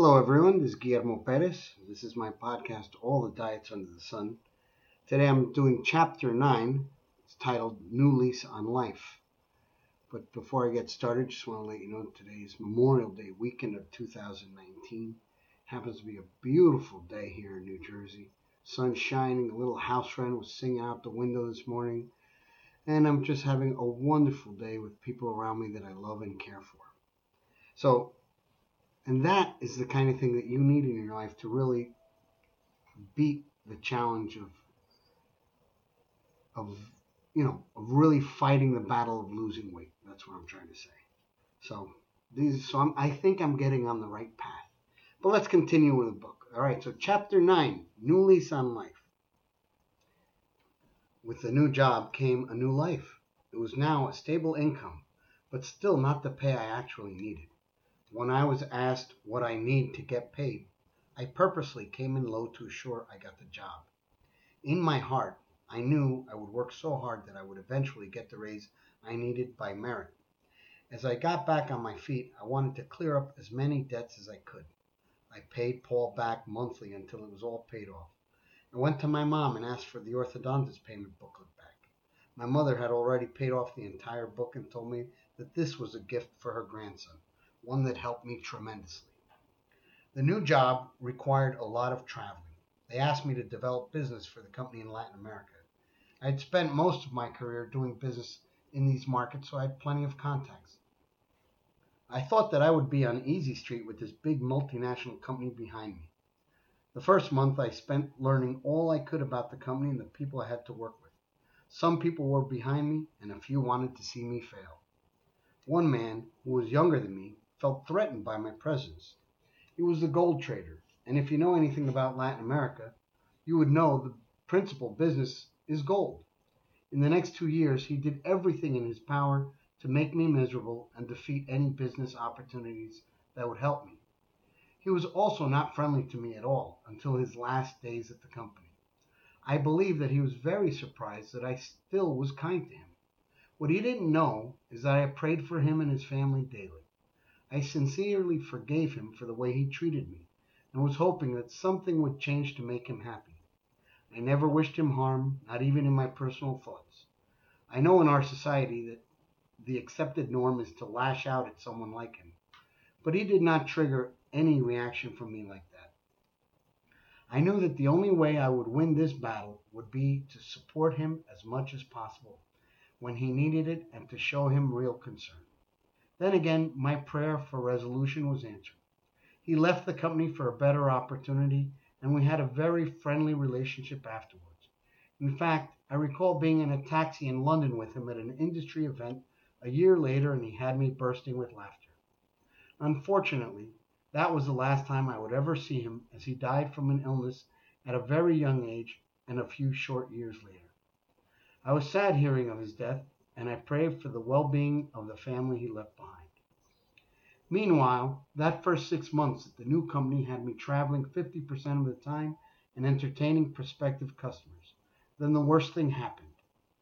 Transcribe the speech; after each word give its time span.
Hello, 0.00 0.16
everyone. 0.16 0.60
This 0.60 0.68
is 0.68 0.74
Guillermo 0.76 1.16
Perez. 1.16 1.72
This 1.88 2.04
is 2.04 2.14
my 2.14 2.30
podcast, 2.30 2.90
All 3.02 3.22
the 3.22 3.34
Diets 3.34 3.72
Under 3.72 3.90
the 3.92 4.00
Sun. 4.00 4.36
Today 5.08 5.26
I'm 5.26 5.52
doing 5.52 5.82
chapter 5.84 6.32
9. 6.32 6.86
It's 7.24 7.34
titled 7.34 7.80
New 7.90 8.12
Lease 8.12 8.44
on 8.44 8.66
Life. 8.66 9.18
But 10.12 10.32
before 10.32 10.70
I 10.70 10.72
get 10.72 10.88
started, 10.88 11.30
just 11.30 11.48
want 11.48 11.62
to 11.62 11.66
let 11.66 11.80
you 11.80 11.88
know 11.88 12.04
today 12.16 12.44
is 12.46 12.60
Memorial 12.60 13.10
Day 13.10 13.32
weekend 13.36 13.74
of 13.74 13.90
2019. 13.90 15.16
Happens 15.64 15.98
to 15.98 16.06
be 16.06 16.18
a 16.18 16.44
beautiful 16.44 17.00
day 17.00 17.30
here 17.30 17.56
in 17.56 17.64
New 17.64 17.80
Jersey. 17.84 18.30
Sun 18.62 18.94
shining, 18.94 19.50
a 19.50 19.56
little 19.56 19.76
house 19.76 20.16
wren 20.16 20.38
was 20.38 20.54
singing 20.54 20.78
out 20.78 21.02
the 21.02 21.10
window 21.10 21.48
this 21.48 21.66
morning. 21.66 22.08
And 22.86 23.04
I'm 23.04 23.24
just 23.24 23.42
having 23.42 23.74
a 23.74 23.84
wonderful 23.84 24.52
day 24.52 24.78
with 24.78 25.02
people 25.02 25.28
around 25.28 25.58
me 25.58 25.72
that 25.72 25.84
I 25.84 25.92
love 25.92 26.22
and 26.22 26.38
care 26.38 26.60
for. 26.60 26.82
So 27.74 28.12
and 29.08 29.24
that 29.24 29.56
is 29.62 29.78
the 29.78 29.86
kind 29.86 30.10
of 30.10 30.20
thing 30.20 30.36
that 30.36 30.44
you 30.44 30.58
need 30.58 30.84
in 30.84 31.02
your 31.02 31.14
life 31.14 31.34
to 31.38 31.48
really 31.48 31.92
beat 33.16 33.46
the 33.66 33.76
challenge 33.76 34.36
of 34.36 34.50
of 36.54 36.76
you 37.34 37.42
know 37.42 37.64
of 37.74 37.90
really 37.90 38.20
fighting 38.20 38.74
the 38.74 38.80
battle 38.80 39.20
of 39.20 39.32
losing 39.32 39.72
weight. 39.72 39.92
That's 40.06 40.28
what 40.28 40.36
I'm 40.36 40.46
trying 40.46 40.68
to 40.68 40.74
say. 40.74 40.90
So 41.62 41.90
these 42.36 42.68
so 42.68 42.80
I'm, 42.80 42.92
I 42.98 43.08
think 43.08 43.40
I'm 43.40 43.56
getting 43.56 43.88
on 43.88 44.02
the 44.02 44.06
right 44.06 44.36
path. 44.36 44.52
But 45.22 45.30
let's 45.30 45.48
continue 45.48 45.94
with 45.94 46.08
the 46.08 46.20
book. 46.20 46.44
All 46.54 46.62
right, 46.62 46.82
so 46.82 46.92
chapter 46.92 47.40
9, 47.40 47.86
New 48.02 48.20
Lease 48.24 48.52
on 48.52 48.74
Life. 48.74 49.02
With 51.24 51.40
the 51.40 51.50
new 51.50 51.70
job 51.70 52.12
came 52.12 52.48
a 52.50 52.54
new 52.54 52.72
life. 52.72 53.08
It 53.52 53.56
was 53.56 53.74
now 53.74 54.08
a 54.08 54.12
stable 54.12 54.54
income, 54.54 55.02
but 55.50 55.64
still 55.64 55.96
not 55.96 56.22
the 56.22 56.30
pay 56.30 56.52
I 56.52 56.66
actually 56.66 57.14
needed. 57.14 57.46
When 58.10 58.30
I 58.30 58.44
was 58.44 58.62
asked 58.62 59.12
what 59.22 59.42
I 59.42 59.54
need 59.56 59.92
to 59.92 60.02
get 60.02 60.32
paid, 60.32 60.66
I 61.14 61.26
purposely 61.26 61.84
came 61.84 62.16
in 62.16 62.26
low 62.26 62.46
to 62.46 62.64
assure 62.64 63.06
I 63.12 63.18
got 63.18 63.38
the 63.38 63.44
job. 63.44 63.84
In 64.62 64.80
my 64.80 64.98
heart, 64.98 65.38
I 65.68 65.82
knew 65.82 66.26
I 66.32 66.34
would 66.34 66.48
work 66.48 66.72
so 66.72 66.96
hard 66.96 67.26
that 67.26 67.36
I 67.36 67.42
would 67.42 67.58
eventually 67.58 68.08
get 68.08 68.30
the 68.30 68.38
raise 68.38 68.70
I 69.04 69.14
needed 69.14 69.58
by 69.58 69.74
merit. 69.74 70.14
As 70.90 71.04
I 71.04 71.16
got 71.16 71.46
back 71.46 71.70
on 71.70 71.82
my 71.82 71.98
feet, 71.98 72.32
I 72.40 72.46
wanted 72.46 72.76
to 72.76 72.84
clear 72.84 73.18
up 73.18 73.34
as 73.38 73.50
many 73.50 73.82
debts 73.82 74.18
as 74.18 74.26
I 74.26 74.38
could. 74.38 74.64
I 75.30 75.40
paid 75.40 75.82
Paul 75.82 76.14
back 76.16 76.48
monthly 76.48 76.94
until 76.94 77.22
it 77.24 77.30
was 77.30 77.42
all 77.42 77.66
paid 77.70 77.90
off. 77.90 78.08
I 78.72 78.78
went 78.78 78.98
to 79.00 79.06
my 79.06 79.24
mom 79.24 79.56
and 79.56 79.66
asked 79.66 79.86
for 79.86 80.00
the 80.00 80.14
orthodontist 80.14 80.82
payment 80.82 81.18
booklet 81.18 81.54
back. 81.58 81.90
My 82.36 82.46
mother 82.46 82.78
had 82.78 82.90
already 82.90 83.26
paid 83.26 83.52
off 83.52 83.74
the 83.74 83.84
entire 83.84 84.26
book 84.26 84.56
and 84.56 84.70
told 84.70 84.90
me 84.90 85.08
that 85.36 85.54
this 85.54 85.78
was 85.78 85.94
a 85.94 86.00
gift 86.00 86.30
for 86.38 86.54
her 86.54 86.62
grandson 86.62 87.18
one 87.68 87.84
that 87.84 87.98
helped 87.98 88.24
me 88.24 88.40
tremendously. 88.40 89.12
The 90.14 90.22
new 90.22 90.40
job 90.40 90.88
required 91.00 91.58
a 91.58 91.64
lot 91.66 91.92
of 91.92 92.06
traveling. 92.06 92.42
They 92.88 92.96
asked 92.96 93.26
me 93.26 93.34
to 93.34 93.42
develop 93.42 93.92
business 93.92 94.24
for 94.24 94.40
the 94.40 94.48
company 94.48 94.80
in 94.80 94.90
Latin 94.90 95.20
America. 95.20 95.52
I 96.22 96.30
had 96.30 96.40
spent 96.40 96.74
most 96.74 97.04
of 97.04 97.12
my 97.12 97.28
career 97.28 97.66
doing 97.66 97.98
business 97.98 98.38
in 98.72 98.86
these 98.86 99.06
markets, 99.06 99.50
so 99.50 99.58
I 99.58 99.62
had 99.62 99.80
plenty 99.80 100.04
of 100.04 100.16
contacts. 100.16 100.78
I 102.08 102.22
thought 102.22 102.52
that 102.52 102.62
I 102.62 102.70
would 102.70 102.88
be 102.88 103.04
on 103.04 103.26
easy 103.26 103.54
street 103.54 103.86
with 103.86 104.00
this 104.00 104.12
big 104.12 104.40
multinational 104.40 105.20
company 105.20 105.50
behind 105.50 105.96
me. 105.96 106.08
The 106.94 107.02
first 107.02 107.32
month 107.32 107.60
I 107.60 107.68
spent 107.68 108.18
learning 108.18 108.62
all 108.64 108.90
I 108.90 108.98
could 108.98 109.20
about 109.20 109.50
the 109.50 109.58
company 109.58 109.90
and 109.90 110.00
the 110.00 110.04
people 110.04 110.40
I 110.40 110.48
had 110.48 110.64
to 110.66 110.72
work 110.72 111.02
with. 111.02 111.12
Some 111.68 112.00
people 112.00 112.28
were 112.28 112.40
behind 112.40 112.90
me, 112.90 113.06
and 113.20 113.30
a 113.30 113.38
few 113.38 113.60
wanted 113.60 113.94
to 113.96 114.02
see 114.02 114.24
me 114.24 114.40
fail. 114.40 114.80
One 115.66 115.90
man, 115.90 116.28
who 116.44 116.52
was 116.52 116.70
younger 116.70 116.98
than 116.98 117.14
me, 117.14 117.36
felt 117.60 117.86
threatened 117.86 118.24
by 118.24 118.36
my 118.36 118.50
presence. 118.52 119.14
He 119.76 119.82
was 119.82 120.00
the 120.00 120.08
gold 120.08 120.42
trader, 120.42 120.82
and 121.06 121.18
if 121.18 121.30
you 121.30 121.38
know 121.38 121.54
anything 121.54 121.88
about 121.88 122.16
Latin 122.16 122.44
America, 122.44 122.94
you 123.44 123.58
would 123.58 123.70
know 123.70 123.98
the 123.98 124.14
principal 124.46 124.90
business 124.90 125.46
is 125.66 125.82
gold. 125.82 126.24
In 126.90 127.00
the 127.00 127.08
next 127.08 127.36
two 127.36 127.48
years, 127.48 127.84
he 127.84 127.96
did 127.96 128.20
everything 128.24 128.76
in 128.76 128.86
his 128.86 128.98
power 128.98 129.50
to 129.80 129.88
make 129.88 130.14
me 130.14 130.26
miserable 130.26 130.90
and 130.96 131.06
defeat 131.06 131.44
any 131.48 131.70
business 131.70 132.16
opportunities 132.16 133.02
that 133.34 133.48
would 133.48 133.58
help 133.58 133.86
me. 133.86 133.98
He 134.80 134.90
was 134.90 135.04
also 135.04 135.46
not 135.46 135.74
friendly 135.74 136.04
to 136.04 136.16
me 136.16 136.34
at 136.34 136.44
all 136.44 136.82
until 136.86 137.16
his 137.16 137.36
last 137.36 137.82
days 137.82 138.10
at 138.10 138.22
the 138.22 138.28
company. 138.28 138.70
I 139.46 139.58
believe 139.58 139.98
that 139.98 140.10
he 140.10 140.20
was 140.20 140.32
very 140.32 140.70
surprised 140.70 141.32
that 141.32 141.44
I 141.44 141.56
still 141.56 142.14
was 142.14 142.32
kind 142.32 142.68
to 142.68 142.74
him. 142.74 142.88
What 143.58 143.70
he 143.70 143.80
didn't 143.80 144.10
know 144.10 144.56
is 144.70 144.82
that 144.82 144.96
I 144.96 145.06
prayed 145.06 145.46
for 145.46 145.60
him 145.60 145.80
and 145.80 145.90
his 145.90 146.04
family 146.04 146.42
daily. 146.42 146.87
I 147.50 147.60
sincerely 147.60 148.38
forgave 148.38 148.94
him 148.94 149.12
for 149.12 149.24
the 149.24 149.34
way 149.34 149.52
he 149.52 149.70
treated 149.70 150.10
me, 150.10 150.28
and 150.72 150.84
was 150.84 150.96
hoping 150.96 151.34
that 151.34 151.50
something 151.50 152.02
would 152.02 152.20
change 152.20 152.54
to 152.56 152.62
make 152.62 152.86
him 152.86 153.00
happy. 153.00 153.36
I 154.14 154.20
never 154.20 154.46
wished 154.46 154.76
him 154.76 154.92
harm, 154.92 155.40
not 155.46 155.62
even 155.62 155.86
in 155.86 155.92
my 155.92 156.08
personal 156.08 156.58
thoughts. 156.58 157.06
I 157.70 157.80
know 157.80 158.00
in 158.00 158.08
our 158.08 158.22
society 158.22 158.90
that 158.90 159.04
the 159.64 159.78
accepted 159.78 160.30
norm 160.30 160.60
is 160.60 160.72
to 160.74 160.84
lash 160.84 161.26
out 161.26 161.46
at 161.46 161.60
someone 161.60 161.92
like 161.92 162.16
him, 162.16 162.34
but 163.02 163.14
he 163.14 163.24
did 163.24 163.42
not 163.42 163.66
trigger 163.66 164.12
any 164.32 164.60
reaction 164.60 165.12
from 165.12 165.32
me 165.32 165.46
like 165.48 165.64
that. 165.72 165.94
I 167.30 167.40
knew 167.40 167.60
that 167.60 167.76
the 167.76 167.88
only 167.88 168.10
way 168.10 168.38
I 168.38 168.48
would 168.48 168.68
win 168.68 168.94
this 168.94 169.12
battle 169.12 169.62
would 169.72 169.90
be 169.90 170.24
to 170.32 170.38
support 170.38 170.94
him 170.94 171.24
as 171.34 171.44
much 171.44 171.74
as 171.74 171.82
possible 171.82 172.40
when 172.98 173.16
he 173.16 173.32
needed 173.32 173.68
it 173.68 173.86
and 173.92 174.08
to 174.10 174.18
show 174.18 174.48
him 174.48 174.74
real 174.74 174.94
concern. 174.94 175.47
Then 176.18 176.34
again, 176.34 176.72
my 176.74 176.96
prayer 176.96 177.38
for 177.38 177.60
resolution 177.60 178.28
was 178.28 178.44
answered. 178.44 178.74
He 179.42 179.54
left 179.54 179.86
the 179.86 179.94
company 179.94 180.32
for 180.32 180.48
a 180.48 180.56
better 180.56 180.90
opportunity, 180.90 181.70
and 182.02 182.14
we 182.14 182.24
had 182.24 182.40
a 182.40 182.46
very 182.46 182.90
friendly 182.90 183.34
relationship 183.34 184.06
afterwards. 184.06 184.68
In 185.20 185.36
fact, 185.36 185.74
I 185.90 185.94
recall 185.94 186.38
being 186.38 186.60
in 186.60 186.72
a 186.72 186.82
taxi 186.82 187.28
in 187.28 187.44
London 187.44 187.76
with 187.76 187.94
him 187.94 188.08
at 188.08 188.16
an 188.16 188.36
industry 188.38 188.84
event 188.84 189.22
a 189.62 189.70
year 189.70 189.96
later, 189.96 190.32
and 190.32 190.44
he 190.44 190.56
had 190.56 190.78
me 190.78 190.90
bursting 190.90 191.36
with 191.36 191.52
laughter. 191.52 191.88
Unfortunately, 192.80 193.70
that 194.12 194.34
was 194.34 194.46
the 194.46 194.52
last 194.52 194.86
time 194.86 195.08
I 195.08 195.18
would 195.18 195.32
ever 195.32 195.56
see 195.56 195.80
him, 195.80 196.02
as 196.14 196.24
he 196.24 196.34
died 196.34 196.74
from 196.74 196.90
an 196.90 197.02
illness 197.04 197.44
at 197.86 197.94
a 197.94 198.00
very 198.00 198.36
young 198.36 198.68
age 198.68 199.00
and 199.26 199.38
a 199.38 199.46
few 199.46 199.72
short 199.72 200.10
years 200.10 200.36
later. 200.44 200.58
I 201.64 201.72
was 201.72 201.88
sad 201.88 202.16
hearing 202.16 202.50
of 202.50 202.58
his 202.58 202.74
death, 202.74 203.02
and 203.38 203.48
I 203.48 203.54
prayed 203.54 204.02
for 204.02 204.08
the 204.08 204.18
well 204.18 204.42
being 204.42 204.88
of 204.94 205.06
the 205.06 205.16
family 205.16 205.58
he 205.60 205.68
left 205.68 205.96
behind. 205.96 206.28
Meanwhile, 207.48 208.26
that 208.34 208.64
first 208.64 208.88
six 208.88 209.12
months 209.12 209.46
at 209.46 209.56
the 209.56 209.64
new 209.64 209.86
company 209.86 210.24
had 210.24 210.44
me 210.44 210.54
traveling 210.54 211.04
50% 211.04 211.80
of 211.80 211.86
the 211.86 211.94
time 212.04 212.36
and 212.74 212.84
entertaining 212.84 213.52
prospective 213.52 214.16
customers. 214.16 214.74
Then 215.20 215.32
the 215.32 215.40
worst 215.40 215.72
thing 215.72 215.88
happened. 215.90 216.26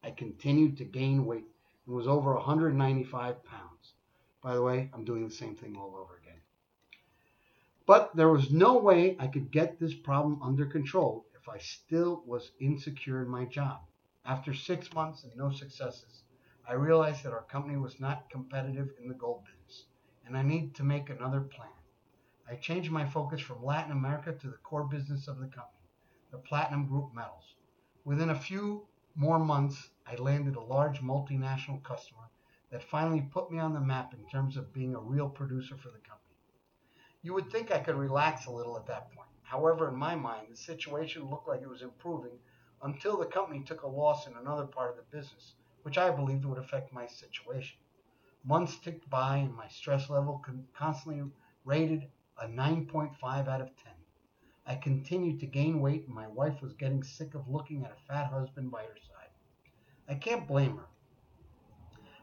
I 0.03 0.09
continued 0.09 0.77
to 0.77 0.83
gain 0.83 1.25
weight 1.25 1.45
and 1.85 1.95
was 1.95 2.07
over 2.07 2.33
195 2.33 3.43
pounds. 3.45 3.93
By 4.41 4.55
the 4.55 4.61
way, 4.63 4.89
I'm 4.93 5.05
doing 5.05 5.27
the 5.27 5.33
same 5.33 5.55
thing 5.55 5.77
all 5.77 5.95
over 5.95 6.17
again. 6.17 6.41
But 7.85 8.15
there 8.15 8.29
was 8.29 8.51
no 8.51 8.79
way 8.79 9.15
I 9.19 9.27
could 9.27 9.51
get 9.51 9.79
this 9.79 9.93
problem 9.93 10.41
under 10.41 10.65
control 10.65 11.27
if 11.39 11.47
I 11.47 11.59
still 11.59 12.23
was 12.25 12.51
insecure 12.59 13.21
in 13.21 13.29
my 13.29 13.45
job. 13.45 13.81
After 14.25 14.53
six 14.55 14.91
months 14.93 15.23
and 15.23 15.35
no 15.37 15.51
successes, 15.51 16.23
I 16.69 16.73
realized 16.73 17.23
that 17.23 17.31
our 17.31 17.43
company 17.43 17.77
was 17.77 17.97
not 17.97 18.29
competitive 18.29 18.89
in 18.99 19.07
the 19.07 19.13
gold 19.13 19.45
business, 19.45 19.85
and 20.25 20.37
I 20.37 20.41
needed 20.41 20.75
to 20.75 20.83
make 20.83 21.09
another 21.09 21.39
plan. 21.39 21.71
I 22.45 22.55
changed 22.55 22.91
my 22.91 23.05
focus 23.05 23.39
from 23.39 23.63
Latin 23.63 23.93
America 23.93 24.33
to 24.33 24.47
the 24.49 24.57
core 24.57 24.83
business 24.83 25.29
of 25.29 25.37
the 25.39 25.47
company, 25.47 25.87
the 26.29 26.39
Platinum 26.39 26.85
Group 26.85 27.13
metals. 27.13 27.55
Within 28.03 28.31
a 28.31 28.35
few 28.35 28.85
more 29.15 29.39
months, 29.39 29.91
I 30.05 30.15
landed 30.15 30.57
a 30.57 30.61
large 30.61 30.99
multinational 30.99 31.81
customer 31.83 32.29
that 32.69 32.83
finally 32.83 33.21
put 33.21 33.49
me 33.49 33.59
on 33.59 33.73
the 33.73 33.79
map 33.79 34.13
in 34.13 34.27
terms 34.27 34.57
of 34.57 34.73
being 34.73 34.93
a 34.93 34.99
real 34.99 35.29
producer 35.29 35.77
for 35.77 35.87
the 35.87 35.99
company. 35.99 36.35
You 37.21 37.33
would 37.33 37.49
think 37.49 37.71
I 37.71 37.79
could 37.79 37.95
relax 37.95 38.45
a 38.45 38.51
little 38.51 38.75
at 38.75 38.87
that 38.87 39.09
point. 39.13 39.29
However, 39.43 39.87
in 39.87 39.95
my 39.95 40.15
mind, 40.15 40.47
the 40.49 40.57
situation 40.57 41.29
looked 41.29 41.47
like 41.47 41.61
it 41.61 41.69
was 41.69 41.81
improving 41.81 42.39
until 42.83 43.15
the 43.15 43.25
company 43.25 43.63
took 43.63 43.83
a 43.83 43.87
loss 43.87 44.27
in 44.27 44.33
another 44.35 44.65
part 44.65 44.91
of 44.91 44.97
the 44.97 45.17
business 45.17 45.53
which 45.87 45.97
I 45.97 46.11
believed 46.11 46.43
would 46.43 46.57
affect 46.57 46.91
my 46.91 47.07
situation. 47.07 47.77
Months 48.43 48.77
ticked 48.77 49.09
by 49.09 49.37
and 49.37 49.55
my 49.55 49.69
stress 49.69 50.09
level 50.09 50.43
constantly 50.73 51.23
rated 51.63 52.09
a 52.37 52.45
9.5 52.45 53.47
out 53.47 53.61
of 53.61 53.69
10. 53.81 53.93
I 54.65 54.75
continued 54.75 55.39
to 55.39 55.45
gain 55.45 55.79
weight 55.79 56.05
and 56.05 56.13
my 56.13 56.27
wife 56.27 56.61
was 56.61 56.73
getting 56.73 57.03
sick 57.03 57.35
of 57.35 57.47
looking 57.47 57.85
at 57.85 57.93
a 57.93 58.05
fat 58.05 58.27
husband 58.27 58.69
by 58.69 58.81
her 58.81 58.97
side. 58.97 59.29
I 60.09 60.15
can't 60.15 60.45
blame 60.45 60.75
her. 60.75 60.87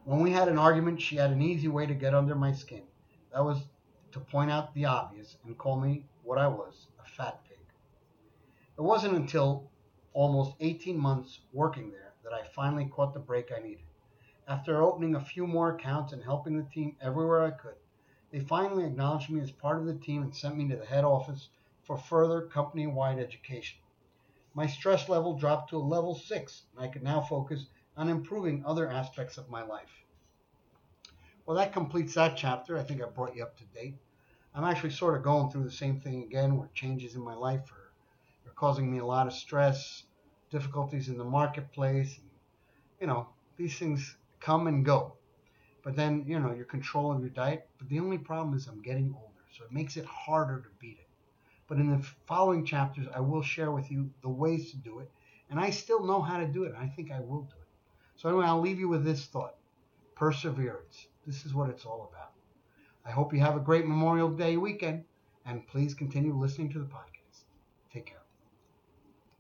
When 0.05 0.21
we 0.21 0.31
had 0.31 0.49
an 0.49 0.59
argument, 0.59 1.01
she 1.01 1.17
had 1.17 1.31
an 1.31 1.41
easy 1.41 1.69
way 1.69 1.87
to 1.87 1.95
get 1.95 2.15
under 2.15 2.35
my 2.35 2.53
skin. 2.53 2.83
That 3.33 3.47
was 3.47 3.63
to 4.13 4.21
point 4.21 4.51
out 4.51 4.75
the 4.75 4.85
obvious 4.85 5.39
and 5.43 5.57
call 5.57 5.81
me 5.81 6.05
what 6.23 6.37
I 6.37 6.49
was, 6.49 6.89
a 7.03 7.09
fat 7.09 7.41
pig. 7.49 7.57
It 8.77 8.83
wasn't 8.83 9.17
until 9.17 9.71
almost 10.13 10.55
18 10.61 10.99
months 10.99 11.41
working 11.55 11.91
there 11.91 12.14
that 12.25 12.33
I 12.33 12.43
finally 12.43 12.87
caught 12.87 13.15
the 13.15 13.21
break 13.21 13.53
I 13.53 13.61
needed. 13.61 13.85
After 14.49 14.83
opening 14.83 15.15
a 15.15 15.25
few 15.25 15.47
more 15.47 15.75
accounts 15.75 16.13
and 16.13 16.23
helping 16.23 16.57
the 16.57 16.65
team 16.65 16.97
everywhere 17.01 17.45
I 17.45 17.51
could, 17.53 17.77
They 18.35 18.41
finally 18.41 18.85
acknowledged 18.85 19.31
me 19.31 19.41
as 19.41 19.53
part 19.53 19.79
of 19.79 19.87
the 19.87 19.95
team 19.95 20.23
and 20.23 20.35
sent 20.35 20.57
me 20.57 20.67
to 20.69 20.77
the 20.77 20.85
head 20.85 21.05
office 21.05 21.51
for 21.85 21.97
further 21.97 22.43
company 22.43 22.85
wide 22.85 23.21
education. 23.21 23.79
My 24.55 24.67
stress 24.67 25.09
level 25.09 25.39
dropped 25.39 25.71
to 25.71 25.77
a 25.77 25.79
level 25.79 26.17
six, 26.17 26.65
and 26.73 26.85
I 26.85 26.89
could 26.89 27.05
now 27.05 27.21
focus 27.21 27.67
on 27.97 28.09
improving 28.09 28.65
other 28.67 28.91
aspects 28.91 29.39
of 29.39 29.49
my 29.49 29.63
life. 29.63 30.03
Well, 31.47 31.57
that 31.59 31.73
completes 31.73 32.15
that 32.15 32.37
chapter. 32.37 32.77
I 32.77 32.83
think 32.83 33.01
I 33.01 33.07
brought 33.07 33.37
you 33.37 33.45
up 33.45 33.57
to 33.59 33.65
date. 33.67 33.99
I'm 34.53 34.65
actually 34.65 34.91
sort 34.91 35.17
of 35.17 35.23
going 35.23 35.51
through 35.51 35.65
the 35.65 35.71
same 35.71 36.01
thing 36.01 36.25
again, 36.25 36.57
where 36.57 36.71
changes 36.75 37.15
in 37.15 37.23
my 37.23 37.35
life 37.35 37.71
are, 37.71 37.93
are 38.51 38.55
causing 38.55 38.91
me 38.91 38.99
a 38.99 39.07
lot 39.07 39.29
of 39.29 39.33
stress, 39.33 40.03
difficulties 40.55 41.09
in 41.09 41.19
the 41.19 41.25
marketplace. 41.25 42.21
You 43.01 43.09
know, 43.09 43.27
these 43.57 43.77
things 43.77 44.17
come 44.39 44.69
and 44.69 44.85
go. 44.85 45.15
But 45.83 45.97
then, 45.97 46.25
you 46.29 46.39
know, 46.39 46.53
your 46.55 46.65
control 46.65 47.13
of 47.13 47.21
your 47.21 47.31
diet. 47.31 47.69
But 47.79 47.89
the 47.89 47.99
only 47.99 48.19
problem 48.19 48.57
is 48.57 48.69
I'm 48.69 48.81
getting 48.81 49.13
older, 49.15 49.45
so 49.53 49.65
it 49.65 49.73
makes 49.73 49.97
it 49.97 50.05
harder 50.07 50.61
to 50.61 50.69
beat 50.79 50.99
it. 51.01 51.09
But 51.69 51.79
in 51.79 51.91
the 51.91 52.07
following 52.27 52.65
chapters, 52.65 53.07
I 53.15 53.21
will 53.21 53.43
share 53.43 53.73
with 53.73 53.91
you 53.91 54.11
the 54.23 54.29
ways 54.29 54.71
to 54.71 54.77
do 54.77 55.01
it. 55.01 55.11
And 55.51 55.59
I 55.59 55.71
still 55.71 56.07
know 56.07 56.23
how 56.23 56.39
to 56.39 56.47
do 56.47 56.65
it. 56.65 56.75
I 56.79 56.87
think 56.87 57.11
I 57.11 57.21
will 57.21 57.43
do 57.43 57.57
it. 57.61 57.69
So 58.17 58.29
anyway, 58.29 58.47
I'll 58.47 58.61
leave 58.61 58.79
you 58.79 58.89
with 58.89 59.05
this 59.05 59.27
thought. 59.27 59.57
Perseverance. 60.15 61.09
This 61.27 61.45
is 61.45 61.53
what 61.53 61.69
it's 61.69 61.85
all 61.85 62.11
about. 62.13 62.31
I 63.05 63.11
hope 63.11 63.35
you 63.35 63.41
have 63.41 63.57
a 63.57 63.61
great 63.69 63.87
Memorial 63.87 64.31
Day 64.31 64.57
weekend, 64.57 65.05
and 65.45 65.67
please 65.67 65.95
continue 65.95 66.35
listening 66.35 66.71
to 66.73 66.79
the 66.79 66.87
podcast. 66.87 67.14